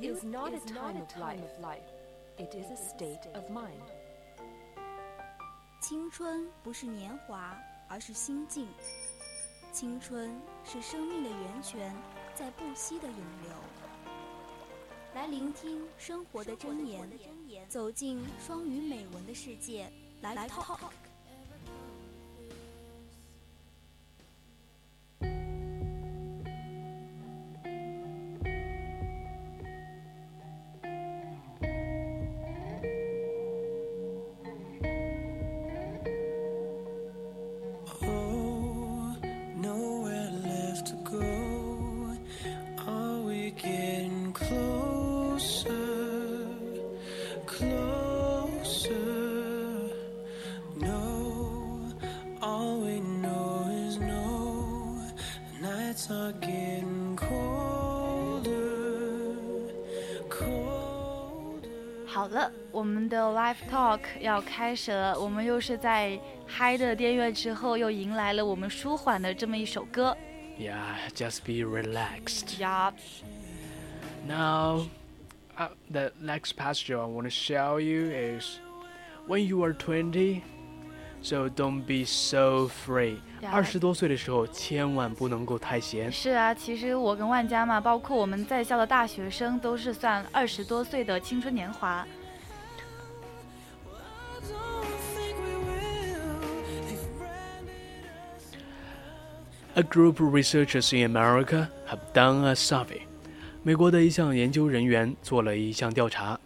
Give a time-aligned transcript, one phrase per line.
[0.00, 1.84] is not a time of life,
[2.36, 3.82] it is a state of mind.
[5.80, 7.56] 青春不是年华，
[7.88, 8.68] 而是心境。
[9.72, 11.94] 青春是生命的源泉，
[12.34, 13.50] 在不息的涌流。
[15.14, 19.92] 来聆听生活的箴言，走进双语美文的世界，
[20.22, 20.78] 来 talk。
[62.23, 65.19] 好了，我们的 live talk 要开始了。
[65.19, 70.15] 我们又是在嗨的电乐之后，又迎来了我们舒缓的这么一首歌
[70.59, 72.59] Yeah, just be relaxed.
[72.59, 72.91] 呀。
[74.27, 74.87] Now,
[75.57, 78.59] uh, the next passage I want to show you is
[79.27, 80.41] when you are 20,
[81.21, 83.19] so don't be so free.
[83.41, 83.51] Yeah.
[83.51, 86.11] 二十多岁的时候，千万不能够太闲。
[86.11, 92.05] 是啊，其实我跟万佳嘛，包括我们在校的大学生，都是算二十多岁的青春年华。
[99.75, 103.01] A group of researchers in America have done a survey.
[103.63, 106.39] 美国的一项研究人员做了一项调查，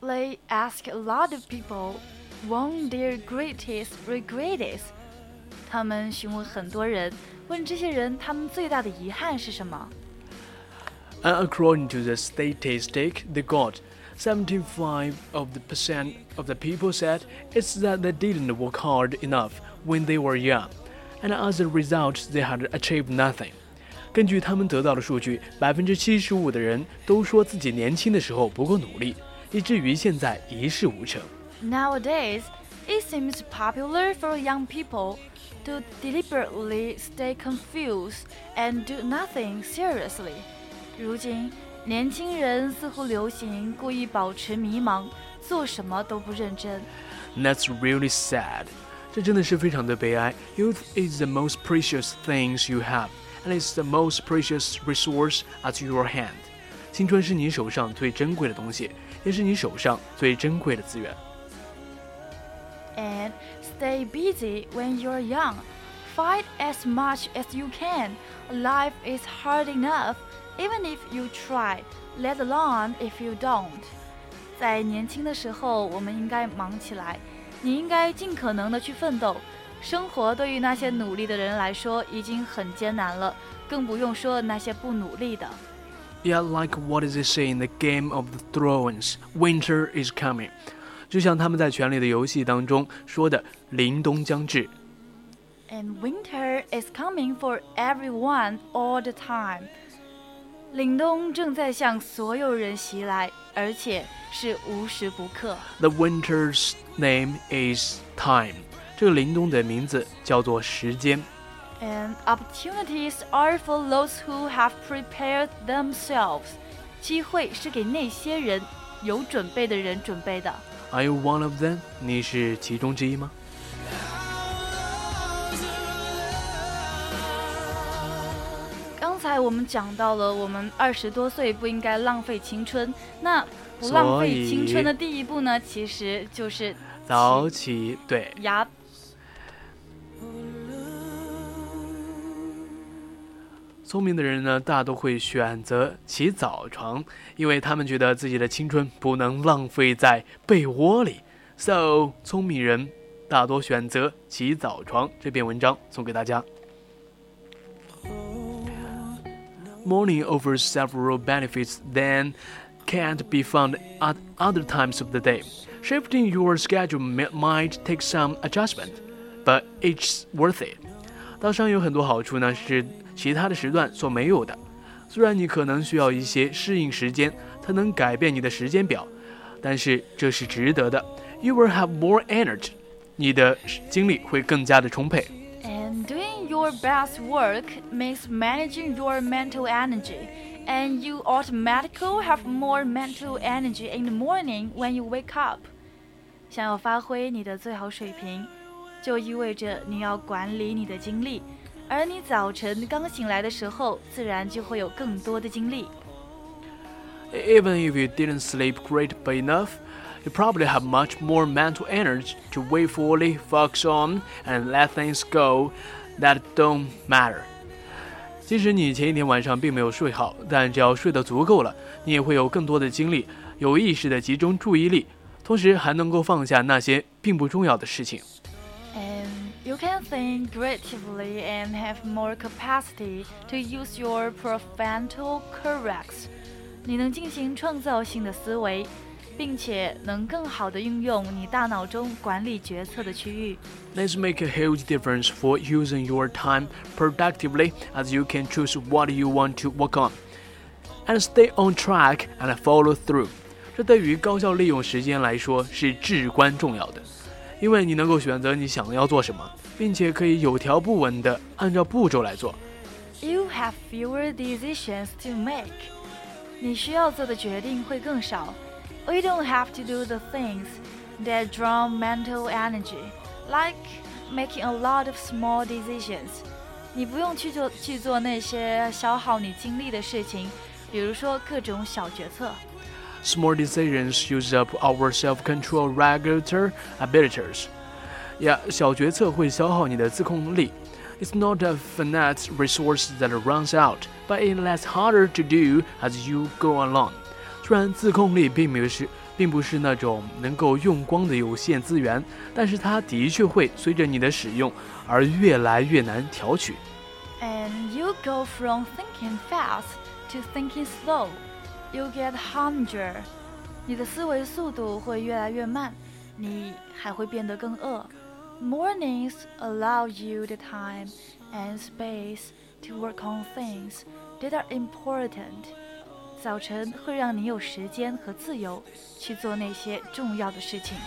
[0.00, 1.94] They ask a lot of people
[2.46, 4.82] what their greatest regret is。
[5.70, 7.12] 他们询问很多人，
[7.48, 9.88] 问这些人他们最大的遗憾是什么？
[11.22, 13.80] and according to the statistic they got,
[14.16, 17.20] 75 of the percent of the people said
[17.52, 20.68] it's that they didn't work hard enough when they were young,
[21.22, 23.50] and as a result they had achieved nothing.
[24.12, 29.14] 根据他们得到的数据，百分之七十五的人都说自己年轻的时候不够努力，
[29.50, 31.20] 以至于现在一事无成。
[31.62, 32.42] Nowadays,
[32.86, 35.18] it seems popular for young people
[35.64, 38.24] to deliberately stay confused
[38.56, 40.32] and do nothing seriously.
[40.98, 41.52] 如今，
[41.84, 45.04] 年轻人似乎流行故意保持迷茫，
[45.46, 46.80] 做什么都不认真。
[47.36, 48.66] That's really sad.
[49.12, 50.34] 这真的是非常的悲哀。
[50.56, 53.08] Youth is the most precious things you have,
[53.44, 56.34] and it's the most precious resource at your hand.
[56.92, 58.90] 青春是你手上最珍贵的东西，
[59.24, 61.14] 也是你手上最珍贵的资源。
[62.96, 63.32] And
[63.62, 65.54] stay busy when you're young.
[66.16, 68.16] Fight as much as you can.
[68.50, 70.16] Life is hard enough,
[70.58, 71.82] even if you try,
[72.18, 73.84] let alone if you don't.
[74.58, 77.20] 在年轻的时候，我们应该忙起来。
[77.62, 79.36] 你应该尽可能的去奋斗。
[79.80, 83.34] 生活对于那些努力的人来说已经很艰难了，
[83.68, 85.48] 更不用说那些不努力的。
[86.24, 89.14] Yeah, like what does it say in the Game of the Thrones?
[89.36, 90.50] Winter is coming.
[91.08, 94.68] 就像他们在《权力的游戏》当中说的，凛冬将至。
[95.70, 99.68] And winter is coming for everyone all the time.
[100.74, 105.56] 凛冬正在向所有人袭来，而且是无时不刻。
[105.80, 108.54] The winter's name is time.
[108.96, 111.22] 这个凛冬的名字叫做时间。
[111.80, 116.42] And opportunities are for those who have prepared themselves.
[117.00, 118.60] 机会是给那些人
[119.02, 120.52] 有准备的人准备的。
[120.90, 121.78] Are you one of them？
[122.00, 123.30] 你是其中之一吗？
[129.33, 132.93] 刚才我们讲到了，我们二十多岁不应该浪费青春。
[133.19, 133.43] 那
[133.79, 136.75] 不浪费青春的第一步呢，其实就是
[137.07, 138.67] 早起，对，牙。
[143.83, 147.03] 聪明的人呢，大都会选择起早床，
[147.35, 151.21] 因为他们觉得自己的青春不能浪费在被窝里。
[151.57, 152.87] So，聪明人
[153.27, 155.09] 大多选择起早床。
[155.19, 156.43] 这篇文章送给大家。
[159.84, 162.32] Morning offers several benefits that
[162.86, 165.42] can't be found at other times of the day.
[165.82, 168.92] Shifting your schedule may- might take some adjustment,
[169.44, 170.76] but it's worth it.
[171.40, 172.84] 早上有很多好处呢，是
[173.14, 174.58] 其他的时段所没有的。
[175.08, 177.32] 虽然你可能需要一些适应时间
[177.64, 179.06] 才能改变你的时间表，
[179.62, 181.02] 但是这是值得的。
[181.40, 182.70] You will have more energy，
[183.16, 183.56] 你的
[183.88, 185.24] 精力会更加的充沛。
[185.64, 190.28] And doing your best work means managing your mental energy.
[190.68, 195.60] and you automatically have more mental energy in the morning when you wake up.
[196.50, 198.46] 想要发挥你的最好水平，
[199.02, 201.42] 就意味着你要管理你的精力，
[201.88, 205.86] 而你早晨刚醒来的时候，自然就会有更多的精力。
[207.32, 209.70] Even if you didn't sleep great but enough,
[210.24, 215.22] you probably have much more mental energy to wait fully, focus on, and let things
[215.22, 215.72] go
[216.20, 217.42] that don't matter.
[218.40, 221.74] 即使你前一天晚上并没有睡好，但只要睡得足够了，
[222.04, 223.26] 你也会有更多的精力，
[223.58, 225.06] 有意识的集中注意力，
[225.44, 228.20] 同时还能够放下那些并不重要的事情。
[228.96, 229.28] And
[229.64, 236.26] you can think creatively and have more capacity to use your prefrontal cortex.
[236.84, 238.86] 你能进行创造性的思维，
[239.37, 243.57] 并且能更好地运用你大脑中管理决策的区域。
[243.95, 249.29] Let's make a huge difference for using your time productively as you can choose what you
[249.29, 250.11] want to work on
[251.07, 253.27] and stay on track and follow through.
[253.75, 257.01] 这对于高效利用时间来说是至关重要的，
[257.59, 262.53] 因为你能够选择你想要做什么，并且可以有条不紊地按照步骤来做。
[263.19, 265.71] You have fewer decisions to make.
[266.59, 268.53] 你需要做的决定会更少。
[269.06, 270.66] We don't have to do the things
[271.24, 273.10] that draw mental energy,
[273.48, 273.76] like
[274.30, 276.28] making a lot of small decisions.
[276.94, 280.50] 你不用去做去做那些消耗你精力的事情，
[280.90, 282.50] 比如说各种小决策。
[283.24, 287.66] Small decisions use up our self-control regulator abilities.
[288.38, 290.70] Yeah，小决策会消耗你的自控力。
[291.20, 296.48] It's not a finite resource that runs out, but it gets harder to do as you
[296.60, 297.10] go along.
[297.62, 302.22] 虽然自控力并不是并不是那种能够用光的有限资源，
[302.54, 304.72] 但是它的确会随着你的使用
[305.06, 306.74] 而越来越难调取。
[307.40, 309.96] And you go from thinking fast
[310.32, 311.28] to thinking slow.
[311.92, 313.14] You get hungrier.
[313.86, 315.94] 你的思维速度会越来越慢，
[316.36, 318.04] 你还会变得更饿。
[318.60, 321.08] Mornings allow you the time
[321.54, 322.50] and space
[322.82, 324.02] to work on things
[324.40, 325.68] that are important.
[326.43, 328.83] 早晨会让你有时间和自由
[329.17, 330.97] 去做那些重要的事情。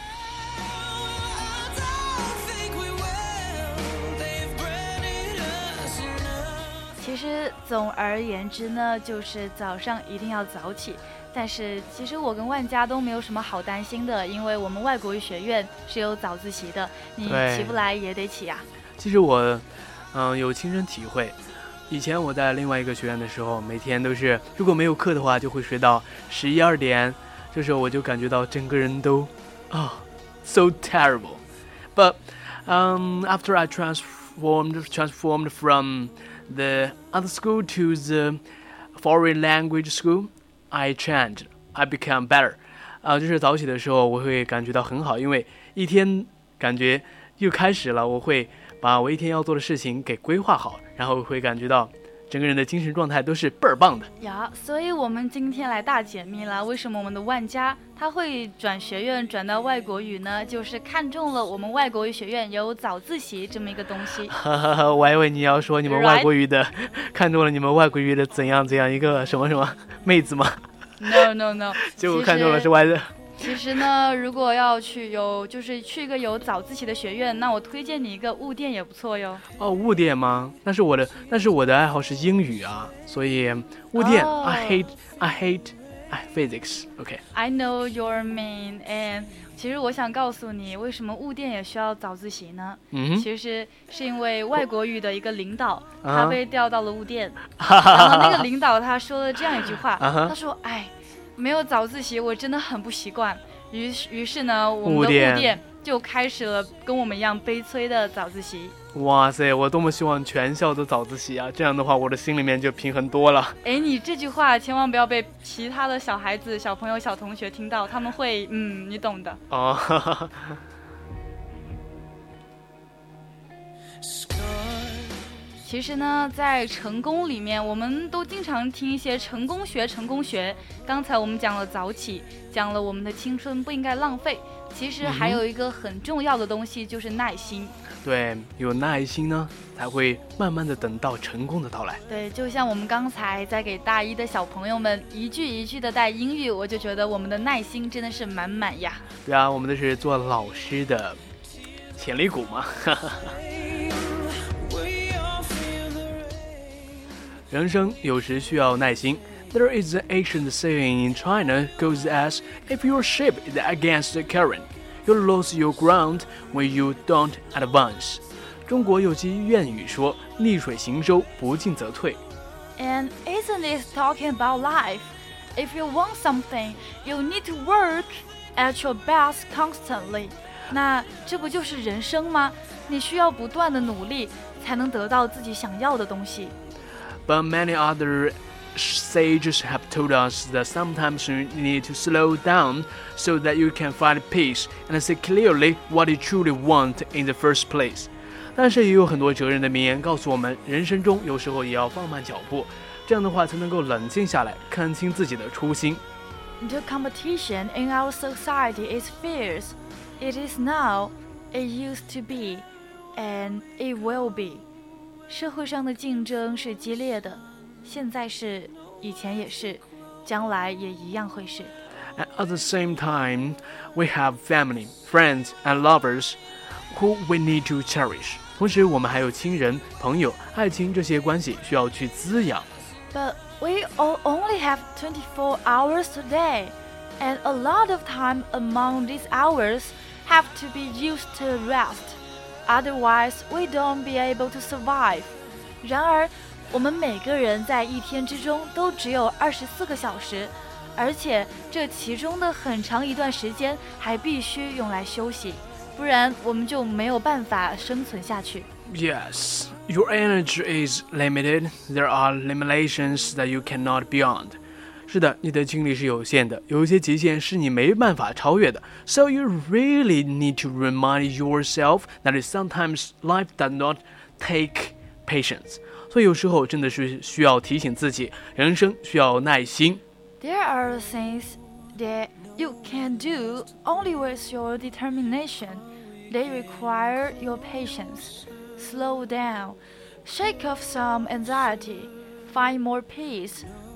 [7.04, 10.96] 其实总而言之呢，就是早上一定要早起。
[11.34, 18.60] 但是其实我跟万家都没有什么好担心的，因为我们外国语学院是有早自习的，你起不来也得起呀、
[18.96, 19.60] 其实我，
[20.14, 21.30] 嗯，有亲身体会。
[21.88, 27.14] 以前我在另外一个学院的时候，每天都是如果没有课的话，就会睡到十一二点。
[27.54, 29.26] 这时候我就感觉到整个人都
[29.70, 29.94] 啊、
[30.44, 31.36] s o terrible。
[31.94, 32.14] But
[32.66, 36.08] um, after I transformed transformed from
[36.52, 38.40] the other school to the
[39.00, 40.26] foreign language school,
[40.70, 41.46] I changed.
[41.72, 42.54] I become better.
[43.02, 46.26] 啊、就是早起的时候，我会感觉到很好，因为一天
[46.58, 47.00] 感觉
[47.38, 48.48] 又开始了，我会
[48.80, 51.88] 把我一天要做的事情给规划好，然后会感觉到
[52.28, 54.06] 整个人的精神状态都是倍儿棒的。
[54.22, 60.44] 呀，所以我们今天来大解密了，为什么我们的万家他会转学院转到外国语呢？
[60.44, 64.26] 就是看中了我们外国语学院有早自习这么一个东西。
[64.26, 66.66] 哈 哈哈，我还以为你要说你们外国语的，
[67.12, 69.69] 看中了你们外国语的怎样怎样一个什么什么
[70.04, 70.50] 妹子吗
[70.99, 73.00] ？No no no，结果看中了是外的。
[73.38, 79.38] 其实呢，如果要去有就是去一个有早自习的学院，那我推荐你一个物店也不错哟。
[79.59, 80.52] 哦，物店吗？
[80.64, 83.52] 那是我的，但是我的爱好是英语啊，所以
[83.93, 84.87] 物店、哦 I hate
[85.19, 85.71] I hate
[86.11, 86.85] I physics。
[86.99, 89.25] OK，I know your mean and
[89.57, 92.76] 其实我想告诉你，为什么物店也需要早自习呢？
[92.90, 100.87] 嗯，其实是因为外国语的一个领导，啊他被调到了雾店， 然后那个领导他说了这样一句话，啊他说：“哎，
[101.37, 103.38] 没有早自习，我真的很不习惯。”
[103.73, 108.71] 于是于是呢，我们的物店雾店就开始了跟我们一样悲催的早自习。
[108.95, 111.50] 哇塞，我多么希望全校都早自习啊！
[111.52, 113.55] 这样的话，我的心里面就平衡多了。
[113.64, 119.37] 哎，你这句话千万不要被其他的小孩子、小朋友、小同学听到，他们会，嗯，你懂的。
[119.50, 119.76] 哦，
[125.68, 130.54] 其实呢，在成功里面，我们都经常听一些成功学、成功学。
[130.87, 134.38] 刚才我们讲了早起，讲了我们的青春不应该浪费。
[134.73, 137.66] 其实还有一个很重要的东西，就是耐心。
[138.04, 141.99] 对，有耐心呢，才会慢慢的等到成功的到来。
[142.08, 148.92] 对，就像我们刚才在给大一的小朋友们一句一句的带英语，我就觉得我们的耐心真的是满满呀。
[149.26, 151.16] 对啊，我们都是做老师的
[151.96, 152.64] 潜力股嘛。
[157.50, 159.17] 人生有时需要耐心，
[159.53, 164.21] There is an ancient saying in China goes as if your ship is against the
[164.21, 164.62] current,
[165.05, 166.21] you lose your ground
[166.53, 168.17] when you don't advance.
[168.67, 172.15] 中国有句谚语说：“逆水行舟，不进则退。”
[172.79, 175.01] And isn't it talking about life?
[175.57, 178.05] If you want something, you need to work
[178.55, 180.29] at your best constantly.
[180.71, 182.53] 那这不就是人生吗？
[182.88, 184.29] 你需要不断的努力，
[184.63, 186.48] 才能得到自己想要的东西。
[187.27, 188.31] But many other
[188.75, 193.91] sages have told us that sometimes you need to slow down so that you can
[193.91, 198.07] find peace and see clearly what you truly want in the first place.
[198.55, 202.65] 但是也有很多哲人的名言告诉我们，人生中有时候也要放慢脚步，
[203.07, 205.95] 这样的话才能够冷静下来，看清自己的初心。
[206.67, 209.71] The competition in our society is fierce.
[210.19, 211.10] It is now,
[211.51, 212.62] it used to be,
[213.15, 214.60] and it will be.
[215.27, 217.38] 社会上的竞争是激烈的，
[217.83, 218.69] 现在是，
[219.00, 219.79] 以前也是，
[220.25, 221.63] 将来也一样会是。
[222.17, 223.55] And at the same time,
[223.95, 226.33] we have family, friends, and lovers
[227.00, 228.36] who we need to cherish.
[228.57, 232.62] 同时，我们还有亲人、朋友、爱情这些关系需要去滋养。
[233.13, 236.67] But we all only have 24 hours a day,
[237.19, 239.83] and a lot of time among these hours
[240.27, 242.14] have to be used to rest.
[242.67, 245.24] Otherwise, we don't be able to survive.
[245.83, 246.29] 然而，
[246.71, 250.48] 我们每个人在一天之中都只有二十四个小时，
[250.95, 255.53] 而且这其中的很长一段时间还必须用来休息，
[255.98, 258.63] 不然我们就没有办法生存下去。
[258.93, 261.69] Yes, your energy is limited.
[261.89, 264.51] There are limitations that you cannot beyond.
[265.07, 268.81] 是的，你的精力是有限的，有一些极限是你没办法超越的。
[269.05, 273.98] So you really need to remind yourself that sometimes life does not
[274.39, 274.93] take
[275.27, 275.77] patience.
[276.10, 280.00] 所以有时候真的是需要提醒自己，人生需要耐心。
[280.41, 281.43] There are things
[281.98, 285.75] that you can do only with your determination.
[286.31, 288.45] They require your patience.
[288.77, 289.74] Slow down.
[290.24, 292.10] Shake off some anxiety.
[292.53, 293.65] Find more peace.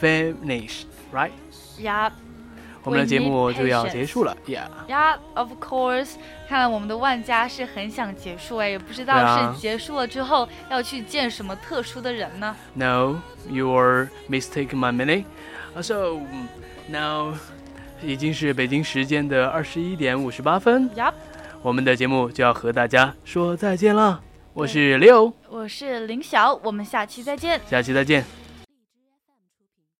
[0.00, 1.30] finish, right?
[1.82, 2.10] 呀
[2.82, 4.66] 我们的节目就要.结束了，Yeah.
[4.88, 6.12] 呀，Of course，
[6.48, 13.16] 看来我们的万家是很想结束哎，也不知道是结束了之后要去见什么特殊的人呢？No,
[13.50, 15.24] you're mistaken my meaning.
[15.76, 16.20] Uh, So
[16.88, 17.34] now
[18.02, 20.88] 已经是北京时间的二十一点五十八分。
[20.96, 21.12] Yep，
[21.60, 24.22] 我们的节目就要和大家说再见了。
[24.54, 27.60] 我是六，我是林晓，我们下期再见。
[27.68, 28.39] 下期再见。